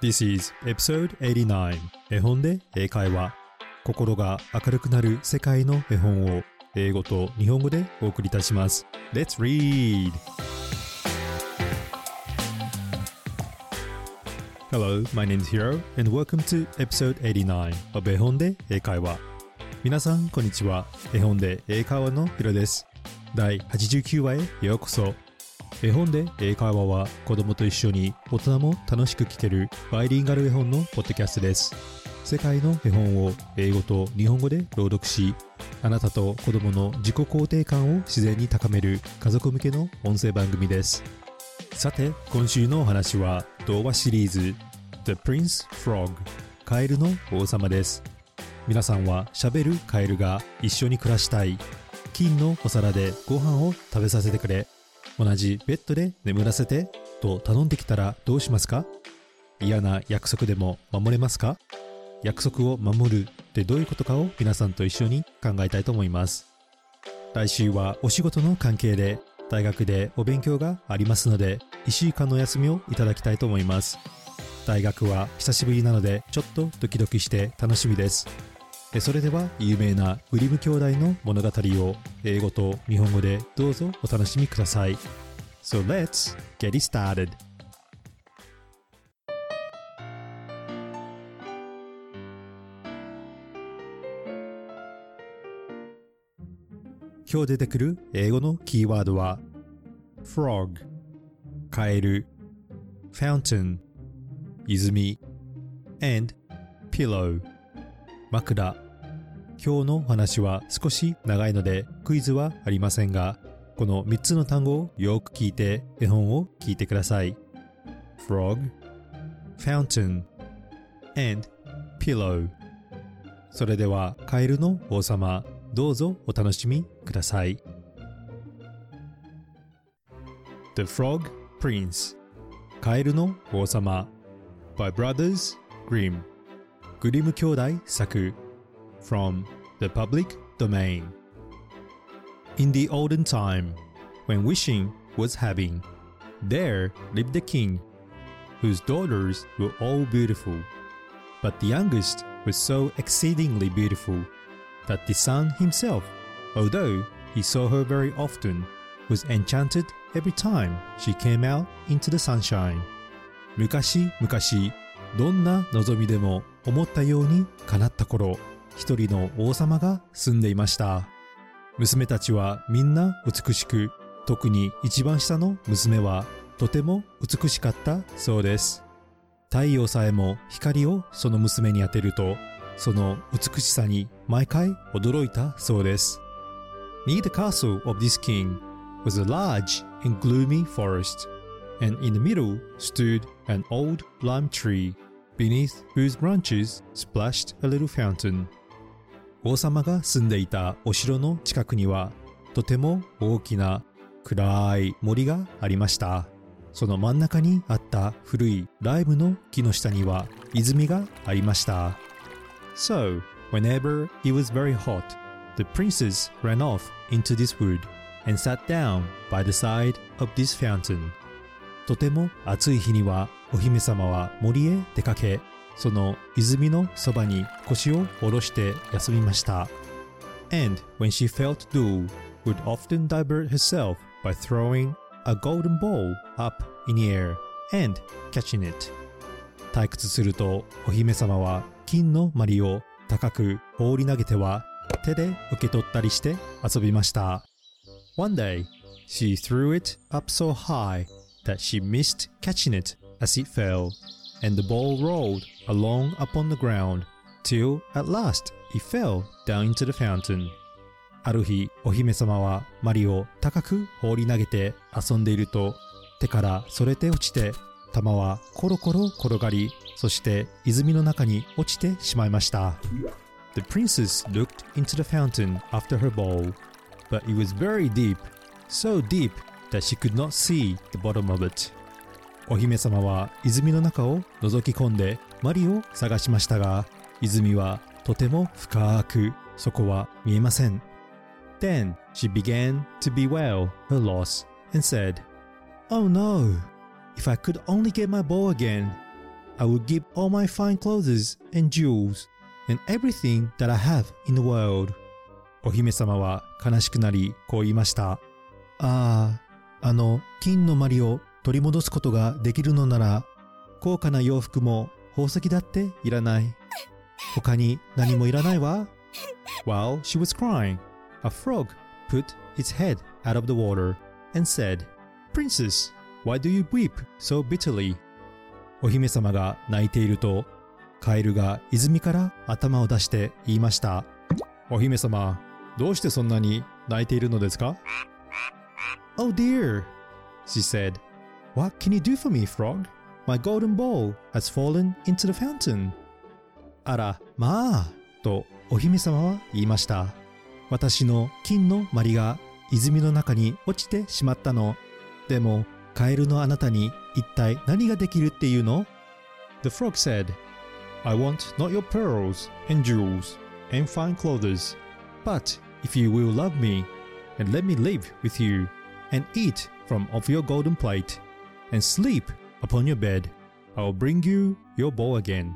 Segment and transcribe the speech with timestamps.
[0.00, 1.76] This is episode 89
[2.08, 3.34] 絵本で英会話
[3.82, 6.44] 心が明るくなる世界の絵本を
[6.76, 8.86] 英語と日本語でお送りいたします。
[9.12, 10.12] Let's read!
[14.70, 19.18] Hello, my name is Hiro and welcome to episode 89 of 絵本で英会話。
[19.82, 20.86] 皆さんこんにちは。
[21.12, 22.86] 絵本で英会話のヒロです。
[23.34, 25.12] 第89話へようこそ。
[25.82, 31.74] 絵本で英会話は子供と一緒に大人も楽しく聞けるバイリンガル絵本のポッドキャストです。
[32.24, 35.34] 世界の絵本を英語と日本語で朗読し
[35.82, 41.02] あなたと子供の自己肯定感を自然に高める家族向けの音声番組です。
[41.72, 44.54] さて今週のお話は童話シリーズ
[45.04, 46.10] The Prince Frog
[46.64, 48.02] カエルの王様です。
[48.66, 51.56] 皆さんは喋るカエルが一緒に暮らしたい。
[52.12, 54.66] 金のお皿でご飯を食べさせてくれ。
[55.18, 56.90] 同じベッドで眠らせて
[57.20, 58.84] と頼んできたらどうしますか？
[59.60, 61.58] 嫌な約束でも守れますか？
[62.22, 66.46] 約束を守るってどういうことかを皆さんと一緒に考えたいと思います。
[67.34, 69.18] 来週はお仕事の関係で
[69.50, 73.98] 大学でお勉強がありますので1週間の休みをいただきたいと思います。
[74.66, 78.26] 大学は久しぶりなのでちょっとドキドキして楽しみです。
[79.00, 81.94] それでは有名なグリム兄弟の物語を
[82.24, 84.96] 英語と日本語でどうぞお楽しみください。
[85.62, 87.28] So let's get it started!
[97.30, 99.38] 今日出てくる英語のキーワードは
[100.24, 100.80] frog
[101.70, 102.26] カエル
[103.12, 103.76] fountain
[104.66, 105.18] 泉
[106.00, 106.34] and
[106.90, 107.38] pillow
[108.30, 108.76] 枕。
[109.64, 113.38] 今日のお話は少し長いのでクイズはありませんが
[113.76, 117.36] この3つの単語をよく聞いて絵本を聞いてください。
[118.28, 118.70] Frog
[119.58, 120.22] fountain
[121.16, 121.48] and
[122.00, 122.48] pillow.
[123.50, 127.56] それではカエルの王様どうぞお楽しみください。
[130.76, 131.30] The Frog
[131.60, 132.16] Prince
[132.80, 134.06] カエルの王様。
[134.76, 135.56] By Brothers
[135.88, 136.20] Grimm.
[136.99, 138.33] グリム兄弟作
[139.01, 139.43] From
[139.79, 141.03] the Public Domain
[142.57, 143.73] In the olden time,
[144.27, 145.81] when wishing was having,
[146.41, 147.79] there lived a king,
[148.61, 150.53] whose daughters were all beautiful.
[151.41, 154.23] But the youngest was so exceedingly beautiful
[154.87, 156.03] that the son himself,
[156.55, 158.65] although he saw her very often,
[159.09, 162.81] was enchanted every time she came out into the sunshine.
[163.57, 164.73] 昔々
[165.17, 168.38] どんな望みでも 思ったように叶った頃
[168.76, 171.08] 一人の王様が住んでいました。
[171.78, 173.90] 娘たちはみんな美しく
[174.26, 176.24] 特に一番下の娘は
[176.58, 178.84] とても美しかったそうです。
[179.50, 182.36] 太陽さえも光をその娘に当てると
[182.76, 186.20] その美しさに毎回驚いたそうです。
[187.06, 188.58] Near the castle of this king
[189.04, 191.28] was a large and gloomy forest
[191.80, 194.94] and in the middle stood an old lime tree.
[195.38, 198.46] Beneath whose branches splashed a little fountain
[199.44, 202.12] 王様が住んでいたお城の近くには
[202.54, 203.84] とても大きな
[204.24, 206.28] 暗い森がありました
[206.72, 211.96] その真ん中にあった古いライムの木の下には泉がありました
[212.74, 213.20] So,
[213.50, 215.02] whenever it was very hot,
[215.56, 217.80] the princess ran off into this wood
[218.26, 221.10] and sat down by the side of this fountain
[221.88, 225.40] とても暑い日にはお姫様は森へ出かけ
[225.74, 229.68] その泉のそばに腰を下ろして休みました
[230.52, 232.06] And when she felt dull
[232.44, 234.94] would often divert herself by throwing
[235.24, 237.36] a golden ball up in the air
[237.72, 237.98] and
[238.32, 238.92] catching it
[239.72, 244.62] 退屈するとお姫様は金のマリを高く放り投げては
[245.06, 247.46] 手で受け取ったりして遊びました
[248.18, 248.66] One day
[249.08, 251.06] she threw it up so high
[251.48, 253.90] that she missed catching it as it fell,
[254.42, 257.04] and the ball rolled along upon the ground
[257.42, 260.48] till at last it fell down into the fountain.
[261.24, 265.74] ある日、お姫様はマリを高く放り投げて遊んでいると、
[266.20, 267.52] 手からそれて落ちて、
[267.92, 272.74] 玉はコロコロ転がり、そして泉の中に落ちてしまいました。
[273.54, 276.54] The princess looked into the fountain after her ball,
[277.10, 278.16] but it was very deep,
[278.68, 279.32] so deep
[279.70, 281.72] that she could not see the bottom of it.
[282.50, 286.86] お姫様は泉の中を覗き込んでマリを探しましたが
[287.20, 290.80] 泉はとても深くそこは見えません
[291.60, 295.22] Then she began to bewail her loss and said
[295.90, 296.54] Oh no!
[297.16, 298.90] If I could only get my ball again!
[299.58, 302.28] I will give all my fine clothes and jewels
[302.68, 304.94] and everything that I have in the world.
[305.64, 308.12] お姫様は悲しくなり、こう言いました。
[308.12, 308.18] あ
[308.78, 309.40] あ、
[309.80, 313.24] あの、金のマリを取り戻すことができるのなら、
[313.80, 316.54] 高価な洋服も宝石だっていらない。
[317.34, 318.86] 他に何もいらないわ。
[319.64, 320.78] While she was crying,
[321.22, 321.68] a frog
[322.08, 322.24] put
[322.56, 323.96] its head out of the water
[324.34, 324.84] and said,
[325.32, 325.92] Princess,
[326.24, 327.96] why do you weep so bitterly?
[328.82, 330.44] お姫様が泣いていると、
[331.00, 334.04] カエルが泉から頭を出して言いました。
[334.70, 335.40] お姫様、
[335.78, 337.76] どうしてそんなに泣いているのですか？
[339.20, 339.84] Oh dear,
[340.46, 341.00] she said.
[341.54, 342.86] What can you do for me, frog?
[343.26, 345.90] My golden ball has fallen into the fountain.
[346.84, 347.92] あら、まあ、
[348.22, 350.06] とお姫様は言いました。
[350.70, 352.38] 私の金のマリが
[352.70, 354.76] 泉の中に落ちてしまったの。
[355.26, 358.86] でも、カエルのあなたに一体何ができるっていうの
[359.64, 360.32] ?The frog said,
[361.02, 363.36] I want not your pearls and jewels
[363.72, 364.76] and fine clothes,
[365.24, 366.84] but if you will love me
[367.40, 368.68] and let me live with you
[369.12, 371.18] and eat from off your golden plate
[371.72, 372.24] and sleep
[372.62, 373.30] upon your bed,
[373.76, 375.52] I will bring you your bow again.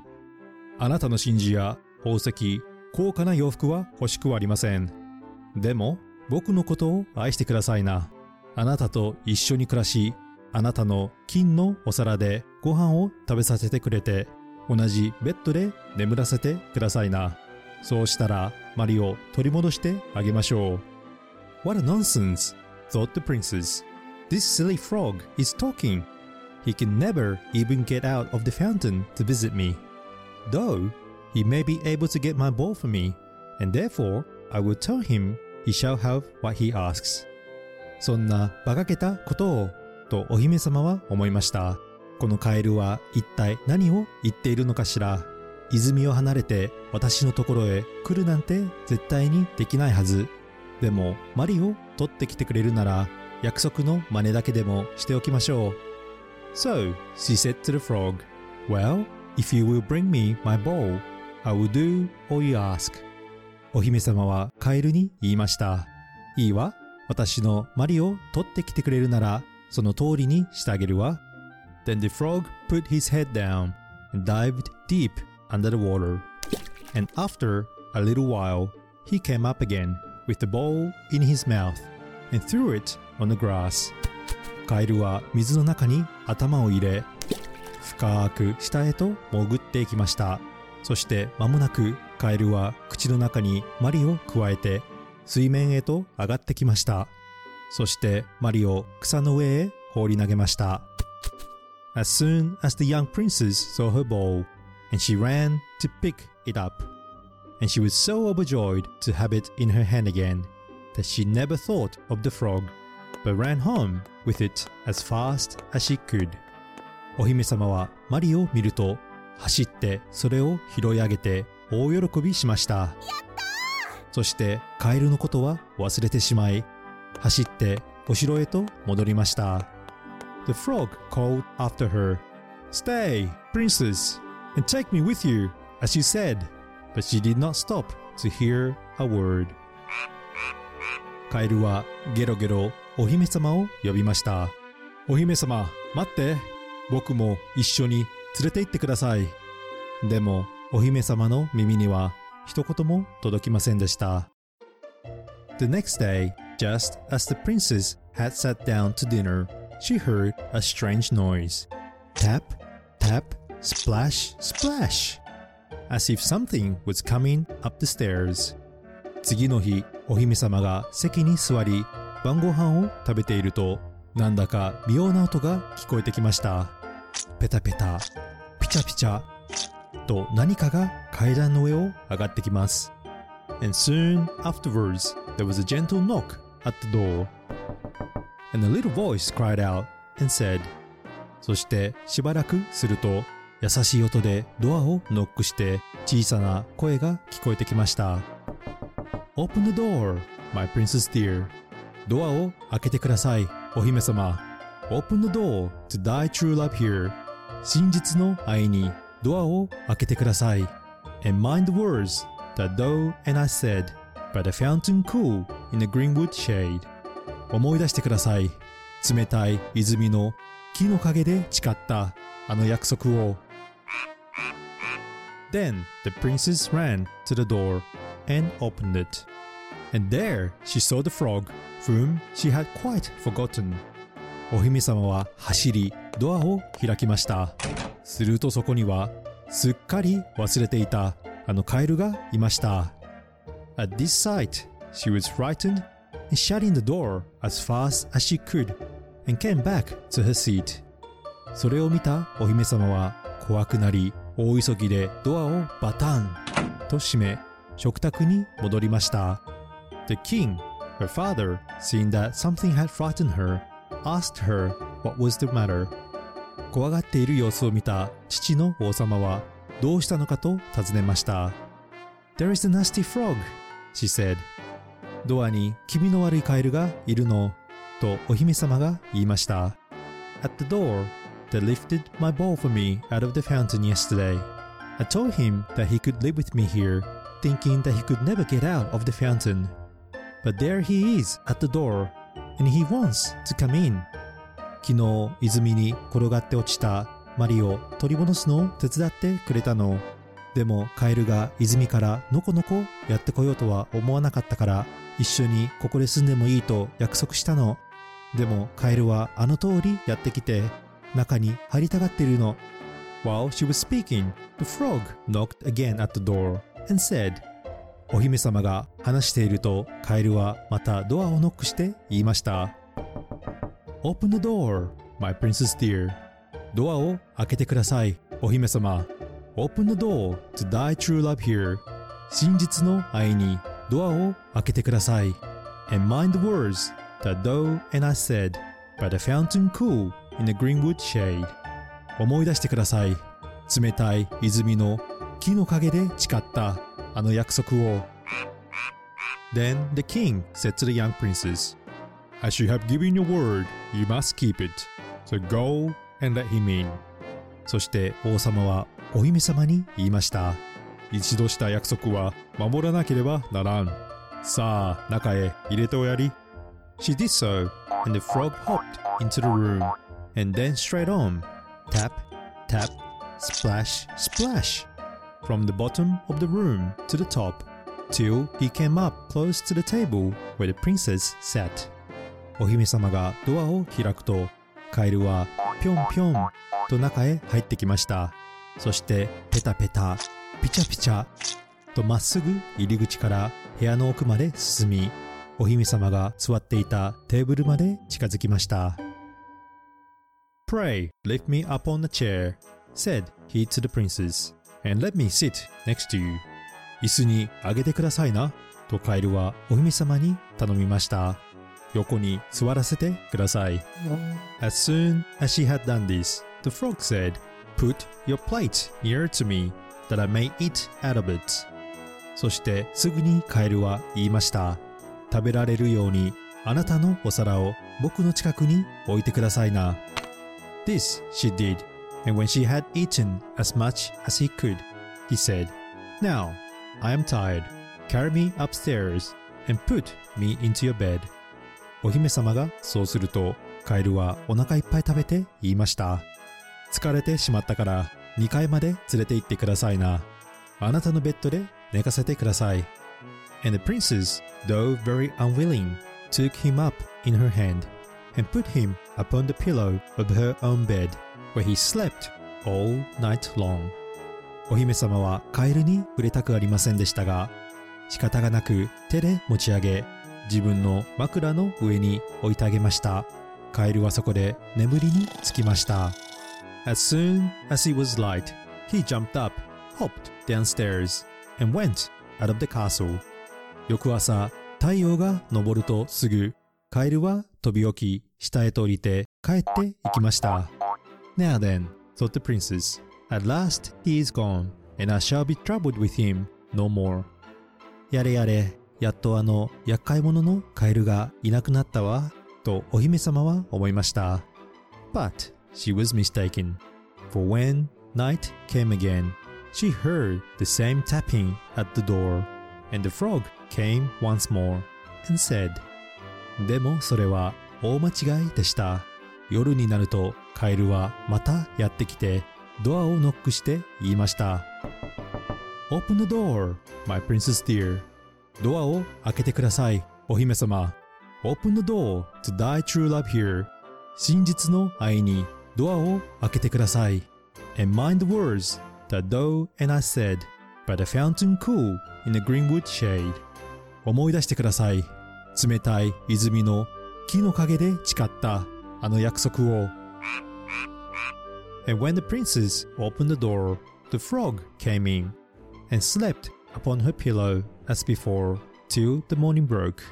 [0.79, 2.61] あなたの真珠や宝石、
[2.93, 4.93] 高価な洋服は欲しくはありません。
[5.57, 8.11] でも、僕のことを愛してくださいな。
[8.55, 10.15] あなたと一緒に暮らし、
[10.53, 14.29] あなたの金のお皿でご飯を食べさせてくれて、
[14.69, 17.37] 同じベッドで眠らせてくださいな。
[17.83, 20.81] そうしたら、マリを取り戻してあげましょう。
[21.69, 22.57] What a nonsense,
[22.93, 23.83] thought the princess.
[24.29, 26.05] This silly frog is talking.
[26.65, 29.77] He can never even get out of the fountain to visit me.
[30.51, 30.91] Though
[31.35, 33.15] he may be able to get my ball for me,
[33.61, 37.27] and therefore I will tell him he shall have what he asks.
[37.99, 39.71] そんな馬鹿げたことを、
[40.09, 41.79] とお姫様は思いました。
[42.19, 45.25] このカエルは一体何を言っているのかしら。
[45.71, 50.29] 泉を離れて私のところへ来るなんて絶対にできないはず。
[50.81, 53.09] でもマリを取ってきてくれるなら
[53.43, 55.75] 約束の真似だけでもしておきましょう。
[56.55, 58.17] So, she said to the frog,
[58.69, 59.05] Well,
[59.37, 61.01] if you will bring me my bowl,
[61.45, 62.93] I will do all you ask.
[63.75, 65.87] お姫様はカエルに言いました。
[66.37, 66.75] いいわ。
[67.09, 71.21] 私のマリを取ってきてくれるなら、その通りにしてあげるわ。
[71.87, 73.73] Then the frog put his head down
[74.13, 75.11] and dived deep
[75.51, 76.21] under the water.
[76.95, 77.65] And after
[77.95, 78.69] a little while,
[79.07, 79.97] he came up again
[80.27, 81.81] with the bowl in his mouth
[82.33, 83.93] and threw it on the grass.
[84.67, 87.05] カエルは水の中に頭を入れ、
[87.83, 90.41] 深く下へと潜っていきました。
[90.83, 94.83] そして間もなくカエルは口の中にマリを加えて
[95.27, 97.09] 水面へと上がってきました。
[97.71, 100.83] そしてマリを草の上へ放り投げました。
[101.95, 104.45] As soon as the young princess saw her bowl,
[104.91, 106.15] and she ran to pick
[106.47, 106.83] it up,
[107.62, 110.46] and she was so overjoyed to have it in her hand again
[110.96, 112.64] that she never thought of the frog,
[113.24, 116.30] but ran home with it as fast as she could.
[117.20, 118.98] お姫様はマリを見ると
[119.38, 122.96] 走ってそれを拾い上げて大喜びしました。
[124.12, 126.64] そしてカエルのことは忘れてしまい、
[127.20, 129.68] 走ってお城へと戻りました。
[130.46, 132.18] The frog called after her,
[132.72, 134.20] Stay, princess,
[134.56, 135.50] and take me with you,
[135.82, 136.48] as you said.
[136.95, 137.87] But she did not stop
[138.19, 139.47] to hear a word.
[141.31, 141.85] カエルは
[142.15, 144.51] ゲロゲロお姫様を呼びました。
[145.09, 146.37] お姫様、待って。
[146.91, 148.07] 僕も一緒に連
[148.45, 149.27] れて行ってください。
[150.09, 152.13] でも、お姫様の耳には
[152.47, 154.29] 一言も届きませんでした。
[155.59, 159.47] The next day, just as the princess had sat down to dinner,
[159.81, 161.69] she heard a strange noise.
[162.15, 162.43] Tap,
[162.99, 163.25] tap,
[163.61, 165.22] splash, splash.
[165.93, 168.57] As if something was coming up the stairs.
[169.23, 171.85] 次の日、お姫様が席に座り、
[172.25, 173.79] 晩ご飯を食べていると、
[174.15, 176.71] なんだか妙な音が聞こえてきました。
[177.39, 177.99] ペタペタ、
[178.59, 179.21] ピチャピチャ、
[180.07, 182.91] と何かが階段の上を上がってきます。
[183.61, 187.29] And soon afterwards, there was a gentle knock at the door.
[188.55, 189.85] And a little voice cried out
[190.19, 190.63] and said,
[191.43, 193.23] そしてしばらくすると、
[193.63, 198.19] 優しい音でドアをノックして小さな声が聞こえてきました。
[199.37, 200.19] Open the door,
[200.53, 201.47] my princess dear.
[202.09, 204.41] ドアを開けてください、お姫様。
[204.91, 207.13] Open the door to thy true love here.
[207.63, 208.91] 真実の愛に
[209.23, 210.63] ドアを開けてください。
[211.25, 212.27] And mind the words
[212.57, 213.87] that thou and I said
[214.35, 216.81] by the fountain cool in the greenwood shade.
[217.53, 218.51] 思い出してください。
[219.09, 220.35] 冷たい泉の
[220.75, 222.13] 木の陰で誓った
[222.49, 223.37] あの約束を。
[225.53, 227.83] Then the princess ran to the door
[228.27, 229.27] and opened it.
[229.93, 231.51] And there she saw the frog,
[231.87, 233.75] whom she had quite forgotten.
[234.51, 237.55] お姫様は走りドアを開きました。
[238.03, 239.11] するとそこには
[239.49, 241.17] すっかり忘れていた
[241.47, 242.93] あのカエルがいました。
[243.77, 245.83] At this sight, she was frightened
[246.13, 248.75] and shut in the door as fast as she could
[249.27, 250.83] and came back to her seat.
[251.55, 253.15] それを見たお姫様は
[253.47, 256.37] 怖くなり大急ぎでドアをバタン
[256.89, 257.39] と閉め
[257.77, 259.43] 食卓に戻りました。
[260.09, 260.57] The king,
[260.99, 263.61] her father, seeing that something had frightened her,
[264.05, 264.71] asked her
[265.03, 265.87] what was the matter.
[266.71, 269.43] 怖がっている様子を見た父の王様は
[269.81, 271.53] どうしたのかと尋ねました。
[272.39, 273.37] There is a nasty frog,
[273.95, 274.37] she said.
[275.27, 277.53] ドアに気味の悪いカエルがいるの
[278.01, 279.77] とお姫様が言いました。
[280.43, 281.05] At the door,
[281.53, 284.39] they lifted my bowl for me out of the fountain yesterday.
[284.99, 287.03] I told him that he could live with me here,
[287.43, 289.69] thinking that he could never get out of the fountain.
[290.45, 292.11] But there he is at the door,
[292.59, 294.03] and he wants to come in.
[294.83, 297.07] 昨日泉に転がって落ちた
[297.39, 299.99] マリを取り戻すのを手伝ってくれたの。
[300.55, 304.87] でもカエルが泉からのこのこやってこようとは思わなかったから
[305.19, 307.79] 一緒にここで住んでもいいと約束したの。
[308.35, 310.63] でもカエルはあの通りやってきて
[311.15, 312.57] 中に入りたがっているの。
[313.25, 317.35] While she was speaking, the frog knocked again at the door and said,
[318.13, 322.77] お姫様が話しているとカエルはまたドアをノックして言いました。
[324.03, 324.89] Open the door,
[325.21, 326.11] my princess dear.
[326.75, 329.07] ドアを開けてください、お姫様。
[329.57, 331.79] Open the door to thy true love here.
[332.31, 333.59] 真実の愛に
[333.91, 335.35] ドアを開けてください。
[335.91, 336.93] And mind the words
[337.23, 338.59] that thou and I said
[338.99, 341.48] by the fountain cool in the greenwood shade.
[342.20, 343.16] 思い出してください。
[343.80, 345.00] 冷たい泉の
[345.40, 346.80] 木の陰で誓った
[347.14, 348.06] あの約束を。
[349.54, 351.78] Then the king said to the young princess,
[352.42, 354.72] As you have given your word, you must keep it.
[355.26, 356.90] So go and let him in.
[357.66, 360.54] そして王様はお姫様に言いました。
[361.12, 363.88] 一度した約束は守らなければならん。
[364.44, 366.32] さあ、中へ入れておやり。
[367.00, 367.70] She did so,
[368.06, 369.84] and the frog hopped into the room,
[370.37, 371.43] And then straight on,
[371.91, 372.13] tap,
[372.69, 372.91] tap,
[373.39, 374.87] splash, splash,
[375.45, 377.65] from the bottom of the room to the top,
[378.11, 381.91] till he came up close to the table where the princess sat.
[382.61, 384.49] お姫様がドアを開くと、
[384.91, 385.47] カエルは
[385.83, 386.49] ぴょんぴょん
[386.89, 388.33] と中へ入ってきました。
[388.79, 390.17] そしてペタペタ、
[390.63, 391.27] ピチャピチャ
[391.95, 395.11] とまっすぐ入り口から部屋の奥まで進み、
[395.59, 399.12] お姫様が座っていたテーブルまで近づきました。
[400.73, 402.57] Pray, lift me up on the chair,
[402.95, 406.39] said he to the princess, and let me sit next to you.
[407.03, 408.55] 椅子に上げてくださいな、
[408.89, 411.39] とカエルはお姫様に頼みました。
[411.93, 413.85] 横に座らせてください。
[414.63, 417.35] As soon as she had done this, the frog said,
[417.77, 419.71] Put your plate near to me,
[420.09, 421.43] that I may eat out of it.
[422.35, 424.79] そしてすぐにカエルは言いました。
[425.31, 426.33] 食べられるように
[426.65, 429.99] あなたのお皿を僕の近くに置いてくださいな。
[430.86, 431.78] This she did,
[432.26, 434.78] and when she had eaten as much as he could,
[435.30, 435.70] he said,
[436.22, 436.56] Now,
[437.02, 437.64] I am tired.
[438.08, 439.36] Carry me upstairs
[439.68, 441.20] and put me into your bed.
[442.04, 446.22] お姫様がそうすると、カエルはお腹いっぱい食べて言いました。
[446.92, 450.22] 疲れてしまったから2階まで連れて行ってくださいな。
[450.80, 452.86] あなたのベッドで寝かせてください。
[453.66, 455.96] And the princess, though very unwilling,
[456.32, 457.88] took him up in her hand
[458.36, 461.11] and put him upon the pillow of her own bed,
[461.55, 462.31] where he slept
[462.65, 463.91] all night long.
[464.71, 467.51] お姫様はカエルに触れたくありませんでしたが、
[468.09, 470.05] 仕方がなく手で持ち上げ、
[470.51, 473.25] 自分の枕の上に置いてあげました。
[473.73, 476.13] カエルはそこで眠りにつきました。
[476.85, 478.55] As soon as it was light,
[478.91, 479.55] he jumped up,
[479.99, 481.25] hopped downstairs,
[481.61, 483.19] and went out of the castle.
[483.89, 486.55] 翌朝、太陽が昇るとすぐ、
[486.93, 490.69] カエルは飛び起き、下へと降りて帰っていきました。
[491.39, 491.87] Now then,
[492.19, 494.69] thought the princess, at last he is gone,
[494.99, 496.45] and I shall be troubled with him
[496.75, 497.25] no more.
[498.11, 502.31] やれやれ、やっとあの厄介者のカエルがいなくなったわ、
[502.63, 504.45] とお姫様は思いました。
[505.15, 506.75] But she was mistaken,
[507.31, 509.33] for when night came again,
[509.73, 512.45] she heard the same tapping at the door,
[512.93, 514.83] and the frog came once more
[515.27, 515.71] and said,
[516.67, 519.05] でもそれは大間違いでした。
[519.51, 522.43] 夜になるとカエルはまたやってきて
[522.83, 524.65] ドアをノックして言いました。
[525.91, 526.75] Open the door,
[527.07, 528.01] my princess dear.
[528.63, 530.95] ドアを開けてください、お姫様。
[531.45, 533.67] Open the door to thy true love here.
[534.17, 535.45] 真実の愛に
[535.77, 537.23] ドアを開けてください。
[537.79, 540.39] And mind the words that thou and I said
[540.87, 543.33] by the fountain cool in the greenwood shade.
[544.05, 545.05] 思い出してください。
[545.67, 546.87] 冷たい泉の
[547.29, 548.67] 木の陰で誓った
[549.01, 549.89] あの約束を。
[551.89, 553.77] And when the princess opened the door,
[554.11, 555.33] the frog came in
[555.91, 560.03] and slept upon her pillow as before till the morning broke.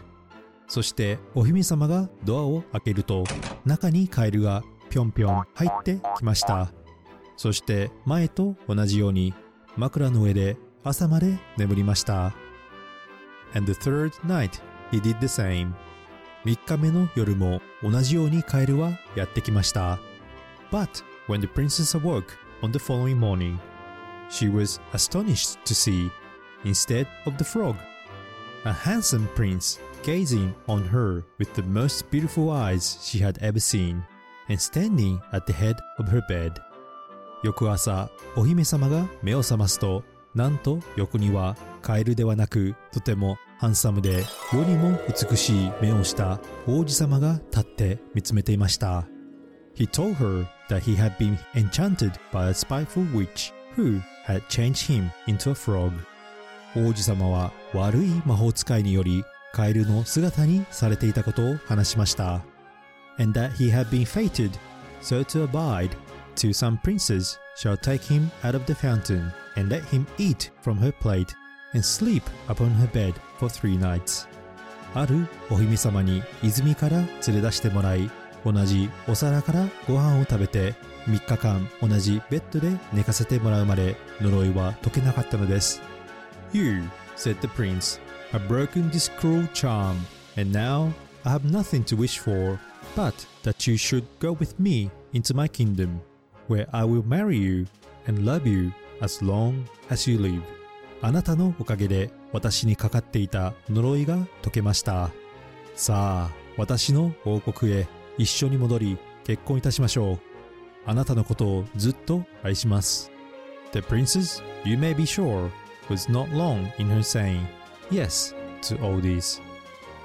[0.66, 3.24] そしてお姫様がドアを開けると
[3.64, 6.72] 中にカエルがぴょんぴょん入ってきました。
[7.36, 9.34] そして前と同じように
[9.76, 12.34] 枕の上で朝まで眠りました。
[13.54, 15.72] And the third night he did the same.
[16.44, 19.98] 3日目の夜も同じようにカエルはやってきました。
[20.70, 23.58] But when the princess awoke on the following morning,
[24.30, 26.10] she was astonished to see,
[26.64, 27.76] instead of the frog,
[28.64, 34.02] a handsome prince gazing on her with the most beautiful eyes she had ever seen,
[34.48, 36.52] and standing at the head of her bed.
[37.42, 40.04] 翌朝、お姫様が目を覚ますと、
[40.34, 49.06] なんと横にはカエルではなく、とてもハンサムで世にも美しい目をした王子様が立って見つめていました。
[49.74, 55.10] He told her that he had been enchanted by a spiteful witch who had changed him
[55.26, 55.92] into a frog.
[56.74, 62.42] 王子様は悪い魔法使いによりカエルの姿にされていたことを話しました。
[63.18, 64.52] And that he had been fated
[65.02, 65.90] so to abide
[66.36, 70.78] to some princes shall take him out of the fountain and let him eat from
[70.78, 71.26] her plate
[71.73, 74.27] and sleep upon her bed for three nights.
[74.93, 78.09] あるお姫様に泉から連れ出してもらい、
[78.45, 85.81] 同じお皿からご飯を食べて3日間同じベッドで寝かせてもらうまで呪いは解けなかったのです。
[86.53, 86.83] You,
[87.17, 87.99] said the prince,
[88.31, 89.97] have broken this cruel charm,
[90.37, 90.91] and now
[91.25, 92.59] I have nothing to wish for
[92.95, 96.01] but that you should go with me into my kingdom,
[96.47, 97.65] where I will marry you
[98.07, 100.43] and love you as long as you live.
[101.02, 105.10] あなたのおかげで私にかかっていた呪いが解けました。
[105.74, 110.18] さあ、私の王国へ一緒に戻り結婚いたしましょう。
[110.84, 113.10] あなたのことをずっと愛します。
[113.72, 115.50] The princess, you may be sure,
[115.88, 117.46] was not long in her saying
[117.90, 119.40] yes to all this.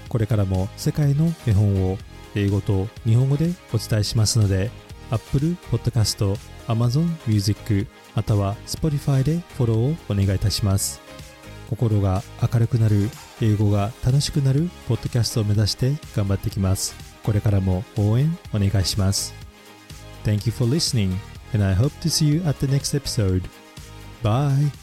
[0.08, 1.98] これからも世界の絵本を
[2.34, 4.72] 英語と日本語でお伝えしますので
[5.12, 11.00] Apple Podcast、Amazon Music または Spotify でフォローをお願いいたします。
[11.70, 13.08] 心が明るくなる
[13.40, 19.32] 英語が楽しくなるポッドキャストを目指して頑張ってきますこれからも応援お願いします
[20.24, 21.14] Thank you for listening
[21.54, 23.48] and I hope to see you at the next episode.
[24.22, 24.79] Bye!